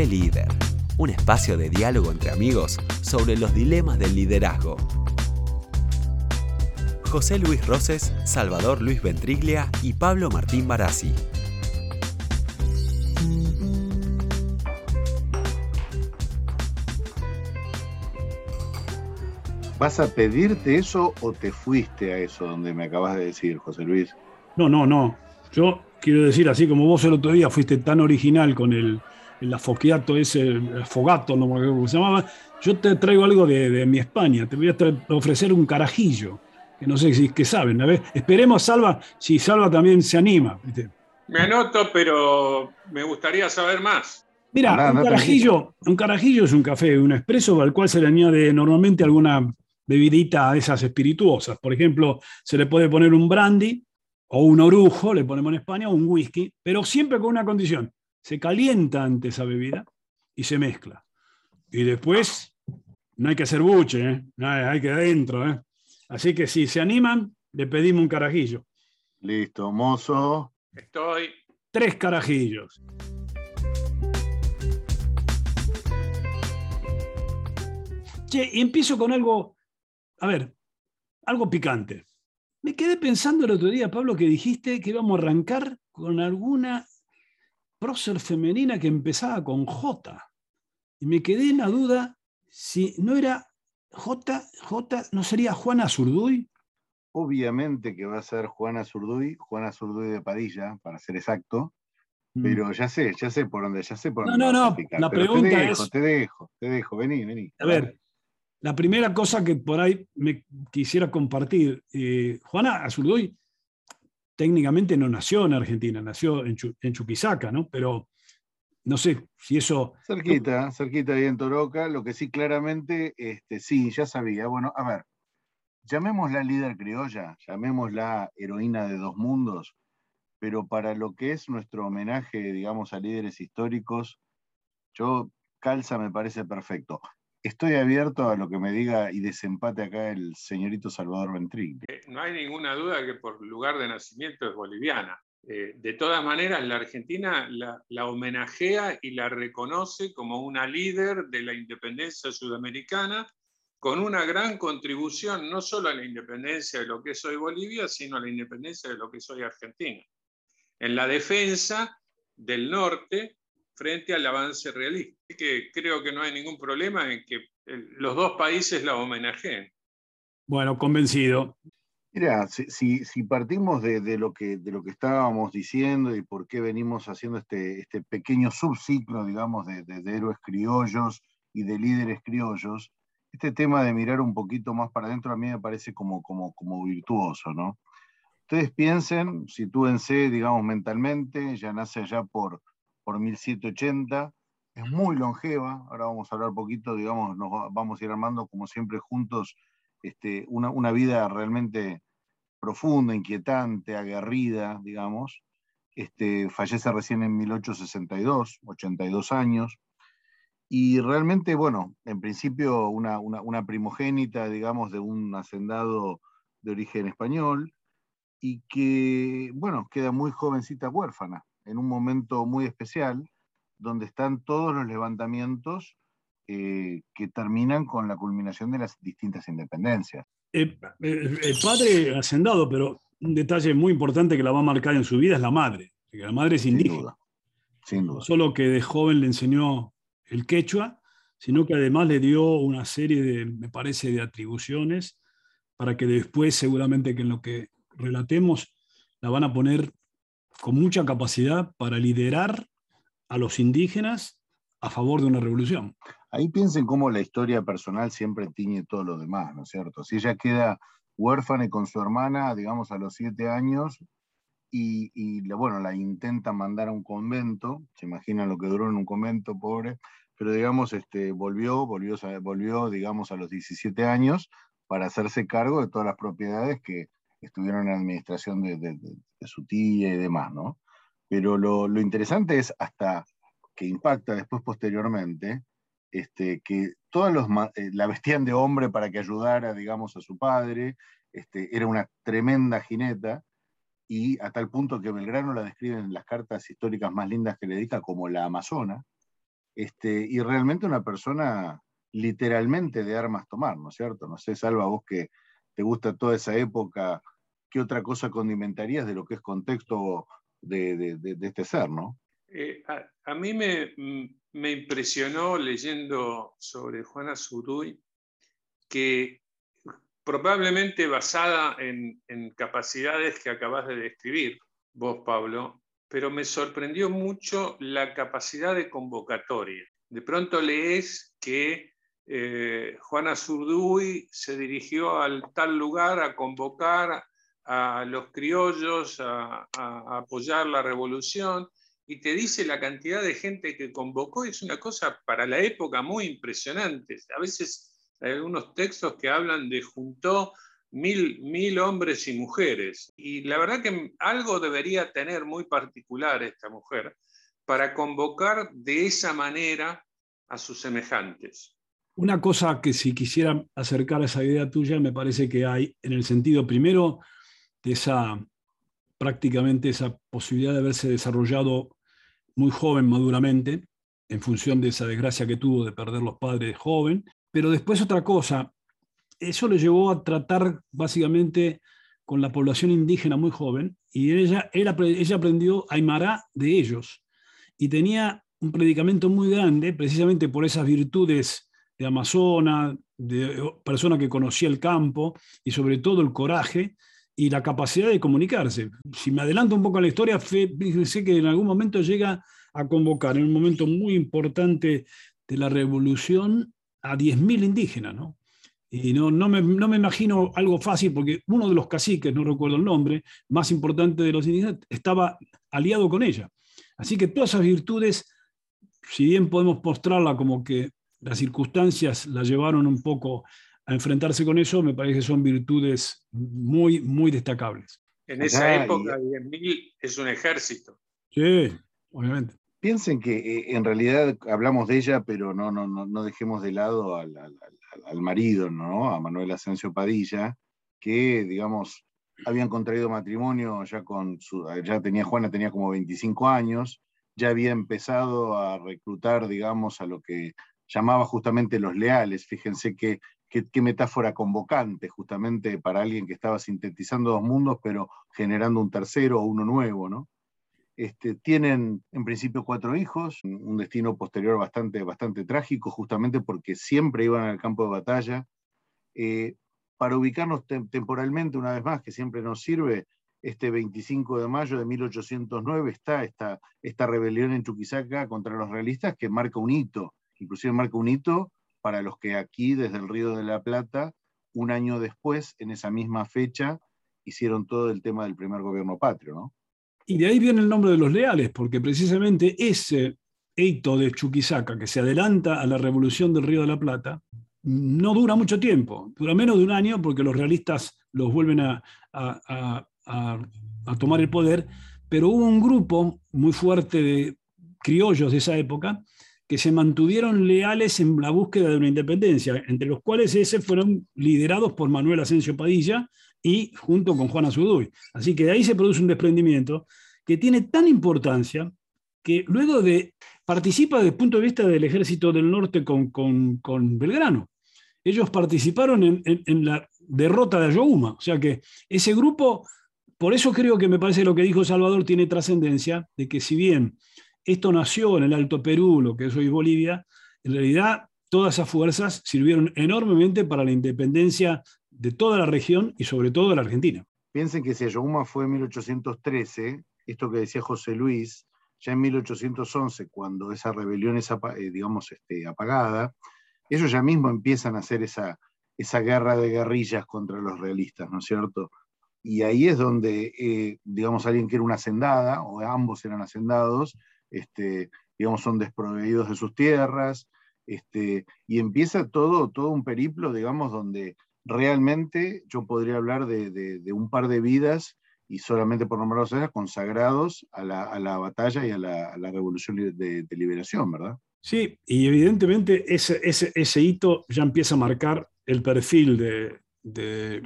[0.00, 0.48] Café Líder,
[0.96, 4.78] un espacio de diálogo entre amigos sobre los dilemas del liderazgo.
[7.10, 11.12] José Luis Roses, Salvador Luis Ventriglia y Pablo Martín Barassi.
[19.78, 23.82] ¿Vas a pedirte eso o te fuiste a eso donde me acabas de decir, José
[23.82, 24.16] Luis?
[24.56, 25.18] No, no, no.
[25.52, 29.02] Yo quiero decir, así como vos el otro día fuiste tan original con el,
[29.40, 32.26] el afoquiato ese, el fogato, no me acuerdo cómo se llamaba,
[32.60, 34.46] yo te traigo algo de, mi España.
[34.46, 34.76] Te voy a
[35.14, 36.38] ofrecer un carajillo,
[36.78, 37.80] que no sé si que saben.
[37.80, 40.58] A ver, esperemos Salva, si Salva también se anima.
[41.28, 44.26] Me anoto, pero me gustaría saber más.
[44.52, 48.52] Mira, un, carajillo, un carajillo es un café, un expreso al cual se le añade
[48.52, 49.48] normalmente alguna
[49.86, 51.58] bebidita de esas espirituosas.
[51.58, 53.84] Por ejemplo, se le puede poner un brandy
[54.28, 57.92] o un orujo, le ponemos en España, o un whisky, pero siempre con una condición.
[58.22, 59.84] Se calienta ante esa bebida
[60.34, 61.04] y se mezcla.
[61.70, 62.54] Y después,
[63.16, 64.24] no hay que hacer buche, ¿eh?
[64.44, 65.48] hay que adentro.
[65.48, 65.60] ¿eh?
[66.08, 68.66] Así que si se animan, le pedimos un carajillo.
[69.20, 70.54] Listo, mozo.
[70.72, 71.30] Estoy.
[71.70, 72.82] Tres carajillos.
[78.28, 79.56] Che, y empiezo con algo
[80.20, 80.54] a ver,
[81.24, 82.06] algo picante.
[82.62, 86.86] Me quedé pensando el otro día, Pablo, que dijiste que íbamos a arrancar con alguna
[87.80, 90.30] prócer femenina que empezaba con J.
[91.00, 92.16] Y me quedé en la duda
[92.48, 93.48] si no era
[93.90, 96.48] J, J, ¿no sería Juana Zurduy?
[97.12, 101.72] Obviamente que va a ser Juana Zurduy, Juana Zurduy de Padilla, para ser exacto.
[102.34, 102.42] Mm.
[102.42, 104.38] Pero ya sé, ya sé por dónde, ya sé por dónde.
[104.38, 105.90] No, no, no, la pregunta te dejo, es...
[105.90, 107.52] Te dejo, te dejo, vení, vení.
[107.58, 107.98] A ver,
[108.60, 113.34] la primera cosa que por ahí me quisiera compartir, eh, Juana Azurduy
[114.40, 117.68] técnicamente no nació en Argentina, nació en, Chuquisaca, ¿no?
[117.68, 118.08] Pero
[118.84, 119.92] no sé si eso...
[120.06, 124.46] Cerquita, cerquita ahí en Toroca, lo que sí claramente, este, sí, ya sabía.
[124.46, 125.04] Bueno, a ver,
[125.82, 129.76] llamémosla líder criolla, llamémosla heroína de dos mundos,
[130.38, 134.18] pero para lo que es nuestro homenaje, digamos, a líderes históricos,
[134.94, 137.02] yo, Calza me parece perfecto.
[137.42, 141.80] Estoy abierto a lo que me diga y desempate acá el señorito Salvador Ventrín.
[141.88, 145.18] Eh, no hay ninguna duda que por lugar de nacimiento es boliviana.
[145.48, 151.28] Eh, de todas maneras, la Argentina la, la, homenajea y la reconoce como una líder
[151.28, 153.26] de la independencia sudamericana,
[153.78, 157.88] con una gran contribución no solo a la independencia de lo que es hoy Bolivia,
[157.88, 160.02] sino a la independencia de lo que es hoy Argentina.
[160.78, 161.98] En la defensa
[162.36, 163.38] del norte
[163.80, 165.18] frente al avance realista.
[165.26, 169.72] Que creo que no hay ningún problema en que los dos países la homenajeen.
[170.46, 171.56] Bueno, convencido.
[172.12, 176.46] Mira, si, si, partimos de, de, lo que, de lo que estábamos diciendo y por
[176.46, 181.22] qué venimos haciendo este, este pequeño subciclo, digamos, de, de, héroes criollos
[181.54, 182.92] y de líderes criollos,
[183.32, 186.52] este tema de mirar un poquito más para adentro a mí me parece como, como,
[186.52, 187.78] como virtuoso, ¿no?
[188.42, 192.60] Ustedes piensen, sitúense, digamos, mentalmente, ya nace allá por
[193.04, 194.32] por 1780,
[194.74, 198.66] es muy longeva, ahora vamos a hablar poquito, digamos, nos vamos a ir armando como
[198.66, 199.56] siempre juntos
[200.02, 202.02] este, una, vida realmente
[202.60, 205.42] profunda, inquietante, aguerrida, digamos.
[205.96, 209.76] Este, fallece recién en 1862, 82 años,
[210.68, 216.20] y realmente, bueno, en principio una, una, una, primogénita, digamos, de un hacendado
[216.62, 217.74] de origen español,
[218.40, 223.30] y que, bueno, queda muy jovencita huérfana en un momento muy especial,
[223.78, 225.96] donde están todos los levantamientos
[226.48, 230.26] eh, que terminan con la culminación de las distintas independencias.
[230.52, 234.96] Eh, eh, el padre hacendado, pero un detalle muy importante que la va a marcar
[234.96, 235.92] en su vida es la madre.
[236.10, 236.94] La madre es indígena.
[236.94, 237.16] Sin duda.
[237.84, 238.20] Sin duda.
[238.22, 239.94] solo que de joven le enseñó
[240.26, 241.00] el quechua,
[241.38, 245.18] sino que además le dio una serie de, me parece, de atribuciones
[245.76, 248.74] para que después, seguramente que en lo que relatemos,
[249.20, 249.92] la van a poner
[250.60, 252.66] con mucha capacidad para liderar
[253.28, 254.38] a los indígenas
[254.80, 255.96] a favor de una revolución.
[256.30, 260.04] Ahí piensen cómo la historia personal siempre tiñe todo lo demás, ¿no es cierto?
[260.04, 260.78] Si ella queda
[261.16, 263.98] huérfana y con su hermana, digamos, a los siete años,
[264.72, 269.04] y, bueno, la intenta mandar a un convento, se imaginan lo que duró en un
[269.04, 269.98] convento, pobre,
[270.38, 274.48] pero digamos, este, volvió, volvió, volvió, digamos, a los 17 años
[274.86, 277.08] para hacerse cargo de todas las propiedades que,
[277.46, 278.98] estuvieron en la administración de,
[279.42, 280.78] su tía y demás, ¿no?
[281.28, 283.24] Pero lo, interesante es hasta
[283.74, 285.62] que impacta después posteriormente,
[286.10, 287.46] este, que todos los,
[287.76, 290.96] eh, la vestían de hombre para que ayudara, digamos, a su padre,
[291.32, 293.42] este, era una tremenda jineta,
[294.08, 297.68] y a tal punto que Belgrano la describe en las cartas históricas más lindas que
[297.68, 299.04] le dedica como la Amazona,
[299.76, 301.80] este, y realmente una persona
[302.12, 304.26] literalmente de armas tomar, ¿no es cierto?
[304.26, 305.30] No sé, Salva, vos que
[305.76, 307.22] te gusta toda esa época,
[307.70, 310.26] ¿qué otra cosa condimentarías de lo que es contexto
[310.60, 312.18] de, este ser, ¿no?
[312.48, 312.82] Eh,
[313.24, 313.94] a, mí me,
[314.52, 317.98] me, impresionó leyendo sobre Juana Zurduy
[318.88, 319.40] que
[320.24, 324.58] probablemente basada en, en capacidades que acabas de describir,
[324.92, 329.84] vos, Pablo, pero me sorprendió mucho la capacidad de convocatoria.
[330.08, 331.92] De pronto lees que
[332.26, 337.24] eh, Juana Zurduy se dirigió al tal lugar a convocar
[337.64, 339.68] a los criollos a,
[340.18, 341.68] apoyar la revolución
[342.06, 346.02] y te dice la cantidad de gente que convocó, es una cosa para la época
[346.02, 347.16] muy impresionante.
[347.36, 350.52] A veces hay algunos textos que hablan de juntó
[350.90, 353.12] mil, mil hombres y mujeres.
[353.16, 357.16] Y la verdad que algo debería tener muy particular esta mujer
[357.64, 360.04] para convocar de esa manera
[360.48, 361.76] a sus semejantes.
[362.16, 366.12] Una cosa que si quisiera acercar a esa idea tuya, me parece que hay en
[366.12, 367.20] el sentido primero
[367.82, 368.38] de esa
[369.20, 371.90] prácticamente esa posibilidad de haberse desarrollado
[372.56, 373.84] muy joven maduramente,
[374.30, 377.24] en función de esa desgracia que tuvo de perder los padres joven.
[377.50, 378.72] Pero después otra cosa,
[379.38, 381.80] eso le llevó a tratar básicamente
[382.24, 387.22] con la población indígena muy joven y ella, ella aprendió Aymara de ellos
[387.76, 394.28] y tenía un predicamento muy grande precisamente por esas virtudes de amazona, de persona que
[394.28, 395.34] conocía el campo
[395.64, 396.96] y sobre todo el coraje
[397.40, 398.90] y la capacidad de comunicarse.
[399.14, 402.44] Si me adelanto un poco a la historia, fíjense que en algún momento llega
[402.74, 405.06] a convocar, en un momento muy importante
[405.48, 408.36] de la revolución, a 10.000 indígenas, ¿no?
[408.90, 412.44] Y no, no, me, no, me, imagino algo fácil, porque uno de los caciques, no
[412.44, 415.38] recuerdo el nombre, más importante de los indígenas, estaba
[415.70, 416.46] aliado con ella.
[416.98, 418.30] Así que todas esas virtudes,
[419.00, 420.90] si bien podemos mostrarla como que
[421.20, 423.44] las circunstancias la llevaron un poco
[423.90, 428.00] a enfrentarse con eso, me parece que son virtudes muy, muy destacables.
[428.26, 430.98] En esa época, 10.000 es un ejército.
[431.30, 431.76] Sí,
[432.12, 432.54] obviamente.
[432.78, 436.72] Piensen que eh, en realidad hablamos de ella, pero no, no, no, no dejemos de
[436.72, 439.10] lado al, al, marido, ¿no?
[439.10, 440.56] a Manuel Asensio Padilla,
[441.00, 442.04] que, digamos,
[442.46, 447.02] habían contraído matrimonio ya con su, ya tenía Juana tenía como 25 años,
[447.36, 450.52] ya había empezado a reclutar, digamos, a lo que
[450.86, 452.46] llamaba justamente los leales.
[452.46, 453.20] Fíjense que
[453.50, 459.40] qué, metáfora convocante justamente para alguien que estaba sintetizando dos mundos, pero generando un tercero
[459.40, 460.28] o uno nuevo, ¿no?
[460.96, 467.24] Este, tienen en principio cuatro hijos, un destino posterior bastante, bastante trágico, justamente porque siempre
[467.24, 468.46] iban al campo de batalla.
[469.14, 469.54] Eh,
[469.96, 473.06] para ubicarnos temporalmente, una vez más, que siempre nos sirve,
[473.42, 479.16] este 25 de mayo de 1809 está esta, esta rebelión en Chuquisaca contra los realistas
[479.16, 481.50] que marca un hito, inclusive marca un hito
[481.80, 484.12] para los que aquí, desde el Río de la Plata,
[484.54, 486.78] un año después, en esa misma fecha,
[487.24, 489.54] hicieron todo el tema del primer gobierno patrio, ¿no?
[490.06, 493.16] Y de ahí viene el nombre de los leales, porque precisamente ese
[493.54, 497.22] hito de Chuquisaca, que se adelanta a la revolución del Río de la Plata,
[497.62, 501.82] no dura mucho tiempo, dura menos de un año porque los realistas los vuelven a,
[502.12, 504.66] a, a tomar el poder,
[505.08, 507.36] pero hubo un grupo muy fuerte de
[507.80, 509.02] criollos de esa época
[509.50, 514.06] que se mantuvieron leales en la búsqueda de una independencia, entre los cuales ese fueron
[514.14, 516.08] liderados por Manuel Asensio Padilla
[516.40, 517.90] y junto con Juana Zurduy.
[518.14, 519.88] Así que de ahí se produce un desprendimiento
[520.24, 521.68] que tiene tan importancia
[522.22, 523.14] que luego de
[523.44, 527.50] participa desde el punto de vista del ejército del norte con, con, Belgrano.
[528.04, 531.14] Ellos participaron en, en, la derrota de Ayohuma.
[531.14, 532.68] O sea que ese grupo,
[533.18, 536.54] por eso creo que me parece lo que dijo Salvador tiene trascendencia, de que si
[536.54, 536.96] bien
[537.52, 540.06] esto nació en el Alto Perú, lo que es hoy Bolivia.
[540.44, 546.04] En realidad, todas esas fuerzas sirvieron enormemente para la independencia de toda la región y
[546.04, 547.04] sobre todo de la Argentina.
[547.32, 551.46] Piensen que si Ayohuma fue en 1813, esto que decía José Luis,
[551.80, 556.14] ya en 1811, cuando esa rebelión es eh, digamos, este, apagada,
[556.68, 558.38] ellos ya mismo empiezan a hacer esa,
[558.76, 561.70] esa guerra de guerrillas contra los realistas, ¿no es cierto?
[562.22, 566.96] Y ahí es donde, eh, digamos, alguien que era una hacendada, o ambos eran hacendados,
[567.30, 570.28] este, digamos, son desproveídos de sus tierras,
[570.66, 577.10] este, y empieza todo, todo un periplo, digamos, donde realmente yo podría hablar de, un
[577.10, 577.96] par de vidas,
[578.28, 583.90] y solamente por nombrarlos ellas, consagrados a la, batalla y a la, revolución de, liberación,
[583.90, 584.16] ¿verdad?
[584.42, 590.42] Sí, y evidentemente ese, ese, hito ya empieza a marcar el perfil de, de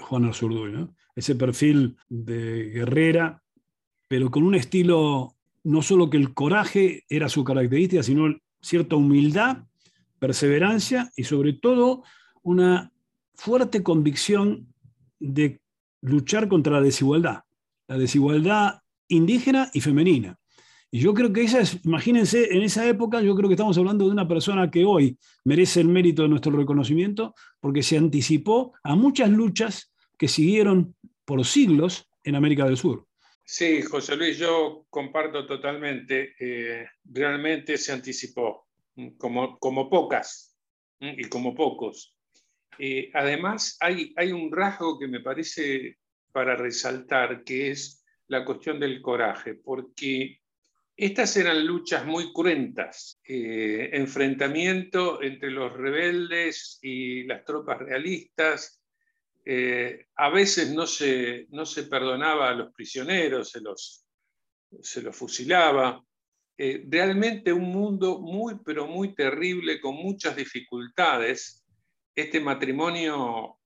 [0.00, 0.94] Juana Zurduy, ¿no?
[1.14, 3.42] ese perfil de guerrera,
[4.08, 9.64] pero con un estilo no solo que el coraje era su característica, sino cierta humildad,
[10.18, 12.04] perseverancia y sobre todo
[12.42, 12.92] una
[13.34, 14.72] fuerte convicción
[15.18, 15.60] de
[16.02, 17.40] luchar contra la desigualdad,
[17.88, 20.38] la desigualdad indígena y femenina.
[20.90, 24.04] Y yo creo que esa es, imagínense, en esa época yo creo que estamos hablando
[24.04, 28.94] de una persona que hoy merece el mérito de nuestro reconocimiento porque se anticipó a
[28.94, 30.94] muchas luchas que siguieron
[31.24, 33.06] por siglos en América del Sur.
[33.46, 36.34] Sí, José Luis, yo comparto totalmente.
[36.38, 38.68] Eh, realmente se anticipó,
[39.18, 40.56] como, como pocas
[40.98, 42.16] y como pocos.
[42.78, 45.98] Eh, además, hay, hay un rasgo que me parece
[46.32, 50.40] para resaltar, que es la cuestión del coraje, porque
[50.96, 58.80] estas eran luchas muy cruentas, eh, enfrentamiento entre los rebeldes y las tropas realistas.
[59.44, 64.06] Eh, a veces no se, no se perdonaba a los prisioneros, se los,
[64.80, 66.02] se los fusilaba.
[66.56, 71.64] Eh, realmente un mundo muy, pero muy terrible, con muchas dificultades.
[72.14, 73.58] Este matrimonio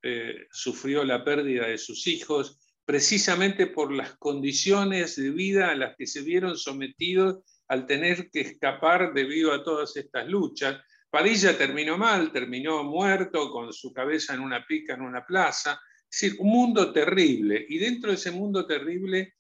[0.51, 2.59] sufrió la pérdida de sus hijos
[2.89, 8.41] precisamente por las condiciones de vida a las que se vieron sometidos al tener que
[8.41, 10.81] escapar debido a todas estas luchas.
[11.11, 15.81] Padilla terminó mal, terminó muerto con su cabeza en una pica en una plaza.
[16.11, 17.65] Es decir, un mundo terrible.
[17.69, 19.35] Y dentro de ese mundo terrible,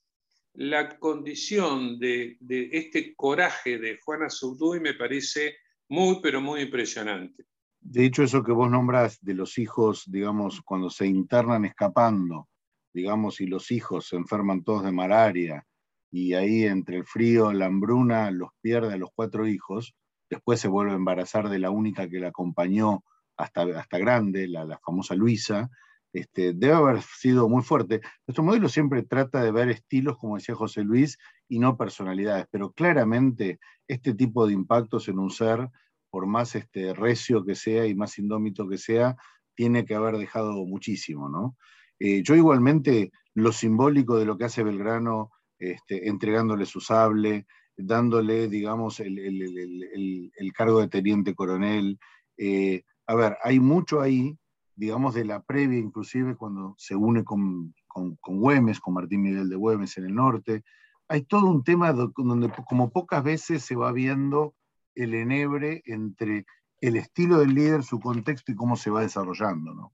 [0.54, 2.38] la condición de,
[2.72, 5.56] este coraje de Juana Zurduy me parece
[5.88, 7.44] muy, pero muy impresionante.
[7.80, 12.48] De hecho, eso que vos nombras de los hijos, digamos, cuando se internan escapando,
[12.92, 15.64] digamos, y los hijos se enferman todos de malaria,
[16.10, 19.94] y ahí entre el frío, la hambruna, los pierde a los cuatro hijos,
[20.30, 23.04] después se vuelve a embarazar de la única que la acompañó
[23.36, 25.70] hasta, hasta grande, la, la famosa Luisa,
[26.12, 28.00] este, debe haber sido muy fuerte.
[28.26, 31.18] Nuestro modelo siempre trata de ver estilos, como decía José Luis,
[31.48, 35.68] y no personalidades, pero claramente este tipo de impactos en un ser,
[36.10, 39.16] por más este, recio que sea y más indómito que sea,
[39.54, 41.56] tiene que haber dejado muchísimo, ¿no?
[41.98, 47.46] Eh, yo igualmente lo simbólico de lo que hace Belgrano, este, entregándole su sable,
[47.78, 51.98] dándole, digamos, el, cargo de teniente coronel.
[52.36, 54.36] Eh, a ver, hay mucho ahí,
[54.74, 59.56] digamos, de la previa, inclusive cuando se une con, con, Güemes, con Martín Miguel de
[59.56, 60.62] Güemes en el norte.
[61.08, 64.54] Hay todo un tema donde como pocas veces se va viendo
[64.94, 66.44] el enebre entre
[66.80, 69.92] el estilo del líder, su contexto y cómo se va desarrollando, ¿no?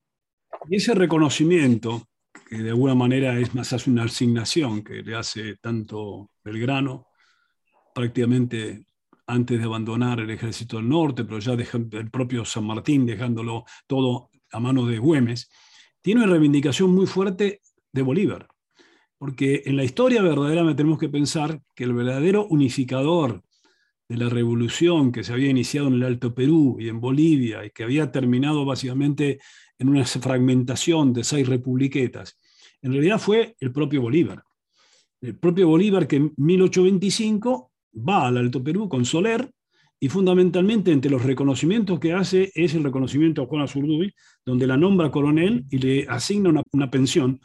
[0.68, 2.08] Y ese reconocimiento,
[2.48, 7.06] que de alguna manera es más hace una asignación que le hace tanto Belgrano,
[7.94, 8.86] prácticamente
[9.26, 14.30] antes de abandonar el ejército del norte, pero ya el propio San Martín dejándolo todo
[14.52, 15.48] a mano de Güemes,
[16.02, 18.48] tiene una reivindicación muy fuerte de Bolívar.
[19.16, 23.42] Porque en la historia verdaderamente tenemos que pensar que el verdadero unificador
[24.08, 27.70] de la revolución que se había iniciado en el Alto Perú y en Bolivia y
[27.70, 29.40] que había terminado básicamente
[29.78, 32.38] en una fragmentación de seis republiquetas,
[32.82, 34.44] en realidad fue el propio Bolívar.
[35.22, 39.50] El propio Bolívar que en 1825 va al Alto Perú con Soler
[40.00, 44.12] y fundamentalmente entre los reconocimientos que hace es el reconocimiento a Juan Azurduy,
[44.44, 47.40] donde la nombra coronel y le asigna una, una pensión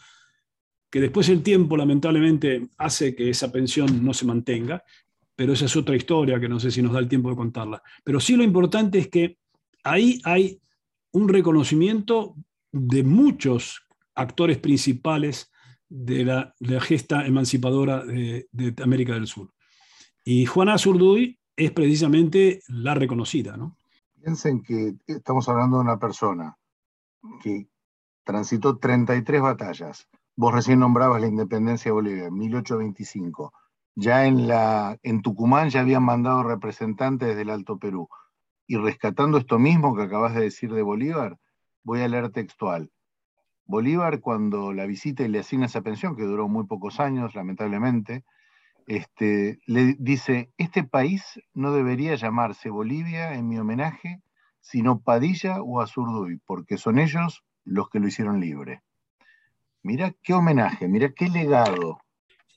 [0.89, 4.84] que después el tiempo lamentablemente hace que esa pensión no se mantenga,
[5.36, 7.82] pero esa es otra historia que no sé si nos da el tiempo de contarla.
[8.03, 9.38] Pero sí lo importante es que
[9.84, 10.60] ahí hay
[11.12, 12.36] un reconocimiento
[12.72, 13.82] de muchos
[14.15, 15.51] actores principales
[15.88, 18.48] de la, gesta emancipadora de,
[18.84, 19.51] América del Sur.
[20.23, 23.57] Y Juana Zurduy es precisamente la reconocida.
[23.57, 23.75] ¿no?
[24.21, 26.57] Piensen que estamos hablando de una persona
[27.41, 27.67] que
[28.23, 30.07] transitó 33 batallas.
[30.35, 33.53] Vos recién nombrabas la independencia de Bolivia en 1825.
[33.95, 38.07] Ya en, la, en Tucumán ya habían mandado representantes del Alto Perú.
[38.67, 41.38] Y rescatando esto mismo que acabas de decir de Bolívar,
[41.83, 42.91] voy a leer textual.
[43.65, 48.23] Bolívar, cuando la visita y le asigna esa pensión, que duró muy pocos años, lamentablemente,
[48.89, 54.24] este, le dice, este país no debería llamarse Bolivia en mi homenaje,
[54.62, 58.81] sino Padilla o Azurduy, porque son ellos los que lo hicieron libre.
[59.84, 62.00] Mira qué homenaje, mira qué legado.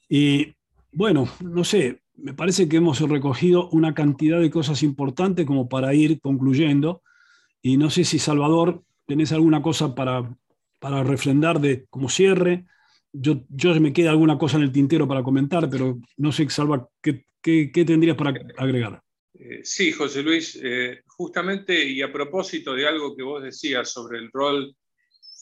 [0.09, 0.55] Y
[0.91, 5.93] bueno, no sé, me parece que hemos recogido una cantidad de cosas importantes como para
[5.93, 7.03] ir concluyendo.
[7.61, 10.35] Y no sé si, Salvador, tenés alguna cosa para,
[10.81, 12.65] para refrendar de como cierre.
[13.13, 16.89] Yo, yo me queda alguna cosa en el tintero para comentar, pero no sé, Salva,
[17.03, 19.03] ¿qué, qué, tendrías para agregar?
[19.35, 24.19] Eh, sí, José Luis, eh, justamente y a propósito de algo que vos decías sobre
[24.19, 24.75] el rol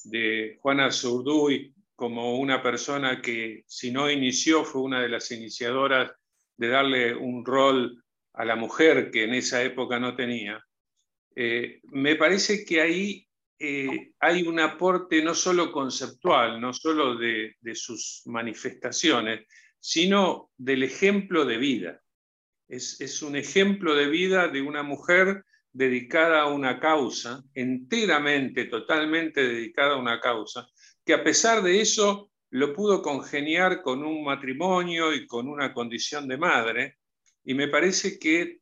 [0.05, 6.11] de Juana Zurduy como una persona que si no inició fue una de las iniciadoras
[6.57, 10.65] de darle un rol a la mujer que en esa época no tenía,
[11.37, 13.27] eh, me parece que ahí
[13.63, 19.47] eh, hay un aporte no solo conceptual, no solo de, sus manifestaciones,
[19.79, 22.01] sino del ejemplo de vida.
[22.67, 29.47] Es, es, un ejemplo de vida de una mujer dedicada a una causa, enteramente, totalmente
[29.47, 30.67] dedicada a una causa,
[31.05, 36.27] que a pesar de eso lo pudo congeniar con un matrimonio y con una condición
[36.29, 36.97] de madre,
[37.45, 38.61] y me parece que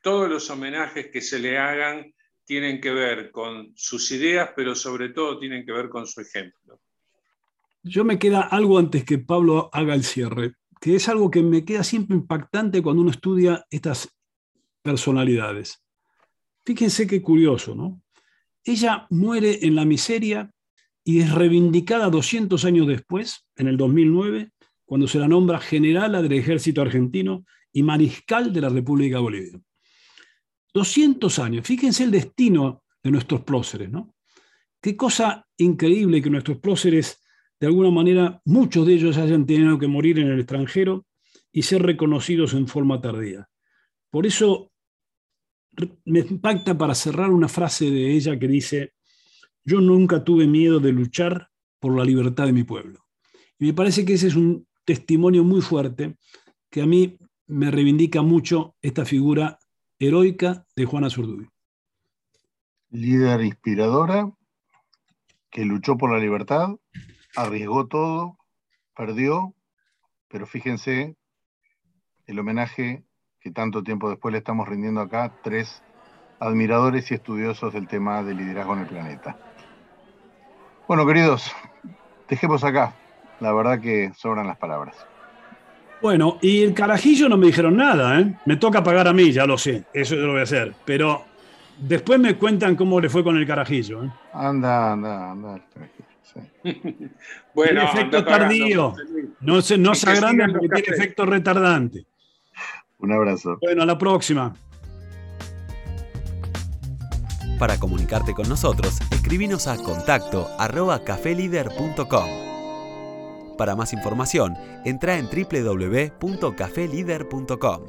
[0.00, 5.10] todos los homenajes que se le hagan tienen que ver con sus ideas, pero sobre
[5.10, 6.80] todo tienen que ver con su ejemplo.
[7.82, 11.64] Yo me queda algo antes que Pablo haga el cierre, que es algo que me
[11.64, 14.08] queda siempre impactante cuando uno estudia estas
[14.82, 15.82] personalidades.
[16.64, 18.00] Fíjense qué curioso, ¿no?
[18.64, 20.50] Ella muere en la miseria
[21.04, 24.52] y es reivindicada 200 años después, en el 2009,
[24.84, 29.58] cuando se la nombra generala del ejército argentino y mariscal de la República Bolivia.
[30.74, 34.14] 200 años, fíjense el destino de nuestros próceres, ¿no?
[34.80, 37.20] Qué cosa increíble que nuestros próceres,
[37.60, 41.06] de alguna manera, muchos de ellos hayan tenido que morir en el extranjero
[41.52, 43.48] y ser reconocidos en forma tardía.
[44.10, 44.72] Por eso
[46.04, 48.92] me impacta para cerrar una frase de ella que dice,
[49.64, 51.48] yo nunca tuve miedo de luchar
[51.78, 53.00] por la libertad de mi pueblo.
[53.58, 56.16] Y me parece que ese es un testimonio muy fuerte
[56.70, 59.58] que a mí me reivindica mucho esta figura
[60.04, 61.48] heroica de Juana Zurduy.
[62.90, 64.32] Líder inspiradora
[65.48, 66.70] que luchó por la libertad,
[67.36, 68.36] arriesgó todo,
[68.96, 69.54] perdió,
[70.26, 71.16] pero fíjense
[72.26, 73.04] el homenaje
[73.38, 75.84] que tanto tiempo después le estamos rindiendo acá, tres
[76.40, 79.38] admiradores y estudiosos del tema del liderazgo en el planeta.
[80.88, 81.52] Bueno, queridos,
[82.28, 82.96] dejemos acá.
[83.38, 85.11] La verdad que sobran las palabras.
[86.02, 88.34] Bueno, y el carajillo no me dijeron nada, ¿eh?
[88.44, 90.74] Me toca pagar a mí, ya lo sé, eso yo lo voy a hacer.
[90.84, 91.24] Pero
[91.78, 94.04] después me cuentan cómo le fue con el carajillo.
[94.04, 94.10] ¿eh?
[94.32, 95.60] Anda, anda, anda.
[96.64, 97.12] bueno,
[97.54, 98.94] tiene efecto tardío.
[99.40, 102.04] No se, no se agranda porque tiene efecto retardante.
[102.98, 103.58] Un abrazo.
[103.60, 104.52] Bueno, a la próxima.
[107.60, 112.51] Para comunicarte con nosotros, escribinos a contacto arroba cafelider.com.
[113.62, 117.82] Para más información, entra en www.cafelider.com.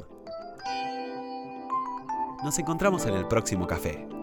[2.44, 4.13] Nos encontramos en el próximo café.